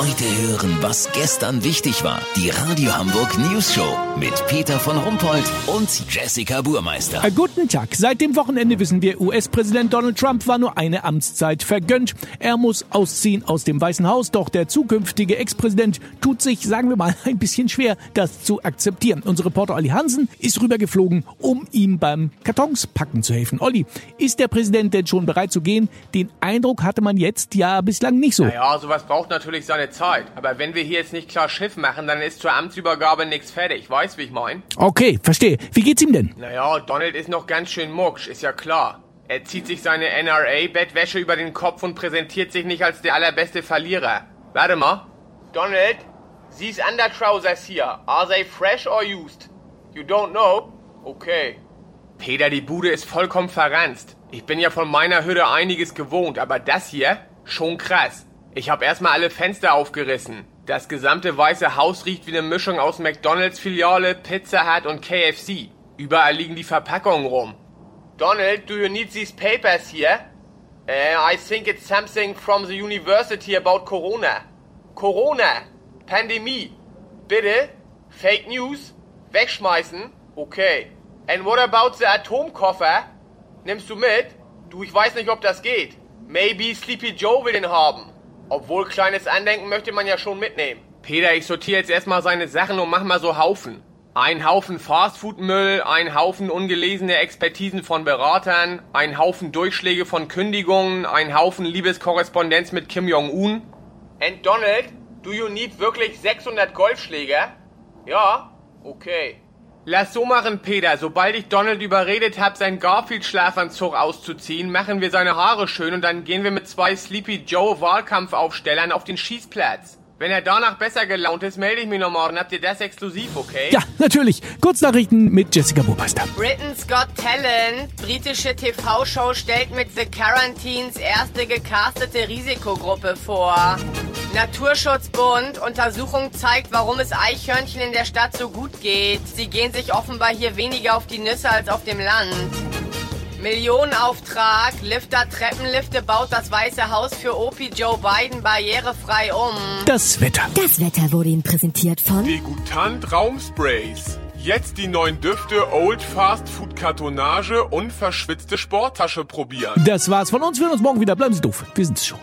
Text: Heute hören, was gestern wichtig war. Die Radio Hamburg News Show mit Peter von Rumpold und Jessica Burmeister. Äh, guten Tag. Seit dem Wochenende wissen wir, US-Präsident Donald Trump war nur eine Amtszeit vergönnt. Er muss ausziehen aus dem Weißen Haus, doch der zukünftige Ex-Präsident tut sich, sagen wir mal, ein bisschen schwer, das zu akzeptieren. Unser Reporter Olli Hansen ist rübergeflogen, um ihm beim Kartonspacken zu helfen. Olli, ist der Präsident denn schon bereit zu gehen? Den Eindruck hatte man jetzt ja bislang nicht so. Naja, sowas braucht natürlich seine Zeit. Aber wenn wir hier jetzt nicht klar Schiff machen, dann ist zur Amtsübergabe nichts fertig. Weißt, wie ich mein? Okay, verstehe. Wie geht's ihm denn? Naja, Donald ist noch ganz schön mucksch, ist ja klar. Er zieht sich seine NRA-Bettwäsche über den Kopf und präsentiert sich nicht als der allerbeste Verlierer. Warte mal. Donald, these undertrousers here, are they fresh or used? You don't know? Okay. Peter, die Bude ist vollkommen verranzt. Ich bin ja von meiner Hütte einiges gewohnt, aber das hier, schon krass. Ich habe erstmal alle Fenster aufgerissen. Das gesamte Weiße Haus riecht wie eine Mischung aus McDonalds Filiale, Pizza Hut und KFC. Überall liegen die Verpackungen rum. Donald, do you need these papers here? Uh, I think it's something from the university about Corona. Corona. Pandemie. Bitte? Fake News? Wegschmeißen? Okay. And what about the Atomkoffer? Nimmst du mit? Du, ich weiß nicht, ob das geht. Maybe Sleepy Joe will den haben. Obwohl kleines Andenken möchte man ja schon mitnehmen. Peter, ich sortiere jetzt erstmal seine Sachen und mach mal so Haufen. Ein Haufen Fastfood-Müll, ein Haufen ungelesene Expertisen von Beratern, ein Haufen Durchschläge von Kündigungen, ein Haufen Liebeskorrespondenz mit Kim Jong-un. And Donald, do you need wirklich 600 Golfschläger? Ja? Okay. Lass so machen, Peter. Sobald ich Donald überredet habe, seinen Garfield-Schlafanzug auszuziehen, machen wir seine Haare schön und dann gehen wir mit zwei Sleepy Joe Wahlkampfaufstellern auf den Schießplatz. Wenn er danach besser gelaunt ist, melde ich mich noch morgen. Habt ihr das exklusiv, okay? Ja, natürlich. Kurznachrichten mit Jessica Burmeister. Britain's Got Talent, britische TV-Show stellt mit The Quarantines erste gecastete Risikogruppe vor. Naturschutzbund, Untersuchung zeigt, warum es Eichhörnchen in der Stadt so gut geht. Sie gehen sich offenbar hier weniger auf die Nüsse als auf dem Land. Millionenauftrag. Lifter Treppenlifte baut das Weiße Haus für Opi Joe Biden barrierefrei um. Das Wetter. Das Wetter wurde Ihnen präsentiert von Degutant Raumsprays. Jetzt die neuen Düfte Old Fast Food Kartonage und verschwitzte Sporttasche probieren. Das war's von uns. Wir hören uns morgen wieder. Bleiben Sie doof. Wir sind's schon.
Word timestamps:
Heute 0.00 0.24
hören, 0.24 0.78
was 0.80 1.12
gestern 1.12 1.62
wichtig 1.62 2.02
war. 2.04 2.22
Die 2.34 2.48
Radio 2.48 2.96
Hamburg 2.96 3.36
News 3.36 3.74
Show 3.74 3.98
mit 4.18 4.32
Peter 4.46 4.80
von 4.80 4.96
Rumpold 4.96 5.44
und 5.66 5.90
Jessica 6.08 6.62
Burmeister. 6.62 7.22
Äh, 7.22 7.30
guten 7.30 7.68
Tag. 7.68 7.90
Seit 7.94 8.22
dem 8.22 8.34
Wochenende 8.34 8.78
wissen 8.78 9.02
wir, 9.02 9.20
US-Präsident 9.20 9.92
Donald 9.92 10.18
Trump 10.18 10.46
war 10.46 10.56
nur 10.56 10.78
eine 10.78 11.04
Amtszeit 11.04 11.62
vergönnt. 11.62 12.14
Er 12.38 12.56
muss 12.56 12.86
ausziehen 12.88 13.44
aus 13.44 13.64
dem 13.64 13.78
Weißen 13.78 14.08
Haus, 14.08 14.30
doch 14.30 14.48
der 14.48 14.68
zukünftige 14.68 15.36
Ex-Präsident 15.36 16.00
tut 16.22 16.40
sich, 16.40 16.60
sagen 16.60 16.88
wir 16.88 16.96
mal, 16.96 17.14
ein 17.26 17.36
bisschen 17.36 17.68
schwer, 17.68 17.98
das 18.14 18.42
zu 18.42 18.62
akzeptieren. 18.62 19.22
Unser 19.22 19.44
Reporter 19.44 19.74
Olli 19.74 19.88
Hansen 19.88 20.30
ist 20.38 20.62
rübergeflogen, 20.62 21.26
um 21.40 21.66
ihm 21.72 21.98
beim 21.98 22.30
Kartonspacken 22.42 23.22
zu 23.22 23.34
helfen. 23.34 23.60
Olli, 23.60 23.84
ist 24.16 24.38
der 24.38 24.48
Präsident 24.48 24.94
denn 24.94 25.06
schon 25.06 25.26
bereit 25.26 25.52
zu 25.52 25.60
gehen? 25.60 25.90
Den 26.14 26.30
Eindruck 26.40 26.84
hatte 26.84 27.02
man 27.02 27.18
jetzt 27.18 27.54
ja 27.54 27.82
bislang 27.82 28.18
nicht 28.18 28.34
so. 28.34 28.44
Naja, 28.44 28.78
sowas 28.78 29.04
braucht 29.04 29.28
natürlich 29.28 29.66
seine 29.66 29.89
Zeit. 29.90 30.26
Aber 30.34 30.58
wenn 30.58 30.74
wir 30.74 30.82
hier 30.82 30.98
jetzt 30.98 31.12
nicht 31.12 31.28
klar 31.28 31.48
Schiff 31.48 31.76
machen, 31.76 32.06
dann 32.06 32.20
ist 32.20 32.40
zur 32.40 32.52
Amtsübergabe 32.52 33.26
nichts 33.26 33.50
fertig. 33.50 33.90
Weißt, 33.90 34.18
wie 34.18 34.22
ich 34.22 34.30
mein? 34.30 34.62
Okay, 34.76 35.18
verstehe. 35.22 35.58
Wie 35.72 35.82
geht's 35.82 36.02
ihm 36.02 36.12
denn? 36.12 36.34
Naja, 36.36 36.78
Donald 36.80 37.14
ist 37.14 37.28
noch 37.28 37.46
ganz 37.46 37.70
schön 37.70 37.90
mucksch, 37.90 38.28
ist 38.28 38.42
ja 38.42 38.52
klar. 38.52 39.02
Er 39.28 39.44
zieht 39.44 39.66
sich 39.68 39.80
seine 39.80 40.06
NRA-Bettwäsche 40.22 41.18
über 41.18 41.36
den 41.36 41.52
Kopf 41.54 41.82
und 41.84 41.94
präsentiert 41.94 42.50
sich 42.50 42.64
nicht 42.64 42.82
als 42.82 43.00
der 43.00 43.14
allerbeste 43.14 43.62
Verlierer. 43.62 44.26
Warte 44.54 44.74
mal. 44.74 45.06
Donald, 45.52 45.98
these 46.58 46.80
undertrousers 46.90 47.64
here, 47.64 48.00
are 48.06 48.28
they 48.28 48.44
fresh 48.44 48.86
or 48.86 49.02
used? 49.02 49.48
You 49.94 50.02
don't 50.02 50.30
know? 50.30 50.72
Okay. 51.04 51.58
Peter, 52.18 52.50
die 52.50 52.60
Bude 52.60 52.90
ist 52.90 53.04
vollkommen 53.04 53.48
verranzt. 53.48 54.16
Ich 54.30 54.44
bin 54.44 54.58
ja 54.58 54.70
von 54.70 54.88
meiner 54.88 55.24
Hütte 55.24 55.48
einiges 55.48 55.94
gewohnt, 55.94 56.38
aber 56.38 56.58
das 56.58 56.88
hier, 56.88 57.18
schon 57.44 57.78
krass. 57.78 58.26
Ich 58.52 58.68
habe 58.68 58.84
erstmal 58.84 59.12
alle 59.12 59.30
Fenster 59.30 59.74
aufgerissen. 59.74 60.44
Das 60.66 60.88
gesamte 60.88 61.36
Weiße 61.36 61.76
Haus 61.76 62.04
riecht 62.04 62.26
wie 62.26 62.36
eine 62.36 62.42
Mischung 62.42 62.80
aus 62.80 62.98
McDonalds 62.98 63.60
Filiale, 63.60 64.16
Pizza 64.16 64.66
Hut 64.66 64.86
und 64.86 65.02
KFC. 65.02 65.68
Überall 65.96 66.34
liegen 66.34 66.56
die 66.56 66.64
Verpackungen 66.64 67.26
rum. 67.26 67.54
Donald, 68.16 68.68
do 68.68 68.74
you 68.74 68.88
need 68.88 69.12
these 69.12 69.32
papers 69.32 69.88
here? 69.88 70.18
Uh, 70.88 71.32
I 71.32 71.36
think 71.36 71.68
it's 71.68 71.86
something 71.86 72.34
from 72.34 72.66
the 72.66 72.74
university 72.74 73.56
about 73.56 73.84
Corona. 73.84 74.42
Corona. 74.96 75.62
Pandemie. 76.06 76.72
Bitte? 77.28 77.68
Fake 78.08 78.48
News? 78.48 78.94
Wegschmeißen? 79.30 80.10
Okay. 80.34 80.88
And 81.28 81.44
what 81.44 81.60
about 81.60 81.96
the 81.98 82.06
Atomkoffer? 82.06 83.04
Nimmst 83.64 83.88
du 83.88 83.94
mit? 83.94 84.34
Du, 84.70 84.82
ich 84.82 84.92
weiß 84.92 85.14
nicht, 85.14 85.28
ob 85.30 85.40
das 85.40 85.62
geht. 85.62 85.96
Maybe 86.26 86.74
Sleepy 86.74 87.10
Joe 87.10 87.44
will 87.44 87.52
den 87.52 87.68
haben. 87.68 88.10
Obwohl 88.50 88.84
kleines 88.86 89.28
Andenken 89.28 89.68
möchte 89.68 89.92
man 89.92 90.08
ja 90.08 90.18
schon 90.18 90.40
mitnehmen. 90.40 90.80
Peter, 91.02 91.32
ich 91.34 91.46
sortiere 91.46 91.78
jetzt 91.78 91.90
erstmal 91.90 92.20
seine 92.20 92.48
Sachen 92.48 92.80
und 92.80 92.90
mach 92.90 93.04
mal 93.04 93.20
so 93.20 93.38
Haufen. 93.38 93.82
Ein 94.12 94.44
Haufen 94.44 94.80
Fastfood-Müll, 94.80 95.82
ein 95.82 96.16
Haufen 96.16 96.50
ungelesene 96.50 97.14
Expertisen 97.16 97.84
von 97.84 98.04
Beratern, 98.04 98.82
ein 98.92 99.18
Haufen 99.18 99.52
Durchschläge 99.52 100.04
von 100.04 100.26
Kündigungen, 100.26 101.06
ein 101.06 101.32
Haufen 101.38 101.64
Liebeskorrespondenz 101.64 102.72
mit 102.72 102.88
Kim 102.88 103.06
Jong-un. 103.06 103.62
And 104.20 104.44
Donald, 104.44 104.86
do 105.22 105.32
you 105.32 105.48
need 105.48 105.78
wirklich 105.78 106.18
600 106.18 106.74
Golfschläger? 106.74 107.54
Ja? 108.04 108.50
Okay. 108.82 109.40
Lass 109.86 110.12
so 110.12 110.26
machen, 110.26 110.58
Peter. 110.58 110.98
Sobald 110.98 111.34
ich 111.34 111.46
Donald 111.48 111.80
überredet 111.80 112.38
habe, 112.38 112.56
seinen 112.56 112.80
Garfield-Schlafanzug 112.80 113.94
auszuziehen, 113.94 114.70
machen 114.70 115.00
wir 115.00 115.10
seine 115.10 115.36
Haare 115.36 115.68
schön 115.68 115.94
und 115.94 116.02
dann 116.02 116.24
gehen 116.24 116.44
wir 116.44 116.50
mit 116.50 116.68
zwei 116.68 116.94
Sleepy 116.94 117.44
Joe 117.46 117.80
Wahlkampfaufstellern 117.80 118.92
auf 118.92 119.04
den 119.04 119.16
Schießplatz. 119.16 119.96
Wenn 120.18 120.30
er 120.30 120.42
danach 120.42 120.76
besser 120.76 121.06
gelaunt 121.06 121.42
ist, 121.44 121.56
melde 121.56 121.80
ich 121.80 121.88
mich 121.88 121.98
noch 121.98 122.10
morgen. 122.10 122.38
Habt 122.38 122.52
ihr 122.52 122.60
das 122.60 122.82
exklusiv, 122.82 123.34
okay? 123.36 123.70
Ja, 123.70 123.80
natürlich. 123.96 124.42
Kurznachrichten 124.60 125.30
mit 125.30 125.56
Jessica 125.56 125.80
Burmeister. 125.80 126.24
Britain's 126.36 126.86
Got 126.86 127.08
Talent, 127.16 127.96
britische 127.96 128.54
TV-Show 128.54 129.32
stellt 129.32 129.74
mit 129.74 129.96
The 129.96 130.04
Quarantines 130.04 130.98
erste 130.98 131.46
gecastete 131.46 132.28
Risikogruppe 132.28 133.16
vor. 133.16 133.78
Naturschutzbund, 134.34 135.58
Untersuchung 135.58 136.32
zeigt, 136.32 136.70
warum 136.70 137.00
es 137.00 137.12
Eichhörnchen 137.12 137.80
in 137.80 137.92
der 137.92 138.04
Stadt 138.04 138.36
so 138.36 138.48
gut 138.48 138.80
geht. 138.80 139.26
Sie 139.26 139.48
gehen 139.48 139.72
sich 139.72 139.92
offenbar 139.92 140.28
hier 140.28 140.56
weniger 140.56 140.96
auf 140.96 141.06
die 141.08 141.18
Nüsse 141.18 141.50
als 141.50 141.68
auf 141.68 141.82
dem 141.82 141.98
Land. 141.98 142.34
Millionenauftrag. 143.42 144.74
Lifter 144.82 145.28
Treppenlifte 145.28 146.02
baut 146.02 146.28
das 146.30 146.50
Weiße 146.50 146.90
Haus 146.90 147.12
für 147.14 147.36
Opi 147.36 147.70
Joe 147.74 147.98
Biden 147.98 148.42
barrierefrei 148.42 149.34
um. 149.34 149.56
Das 149.86 150.20
Wetter. 150.20 150.42
Das 150.54 150.78
Wetter 150.78 151.10
wurde 151.10 151.30
Ihnen 151.30 151.42
präsentiert 151.42 152.00
von 152.00 152.24
Degutant 152.24 153.10
Raumsprays. 153.10 154.18
Jetzt 154.38 154.78
die 154.78 154.86
neuen 154.86 155.20
Düfte 155.20 155.72
Old 155.72 156.02
Fast 156.02 156.48
Food 156.48 156.76
Kartonage 156.76 157.64
und 157.64 157.92
verschwitzte 157.92 158.58
Sporttasche 158.58 159.24
probieren. 159.24 159.82
Das 159.84 160.08
war's 160.08 160.30
von 160.30 160.42
uns. 160.42 160.58
Wir 160.58 160.66
hören 160.66 160.74
uns 160.74 160.82
morgen 160.82 161.00
wieder. 161.00 161.16
Bleiben 161.16 161.34
Sie 161.34 161.40
doof. 161.40 161.64
Wir 161.74 161.84
sind's 161.84 162.06
schon. 162.06 162.18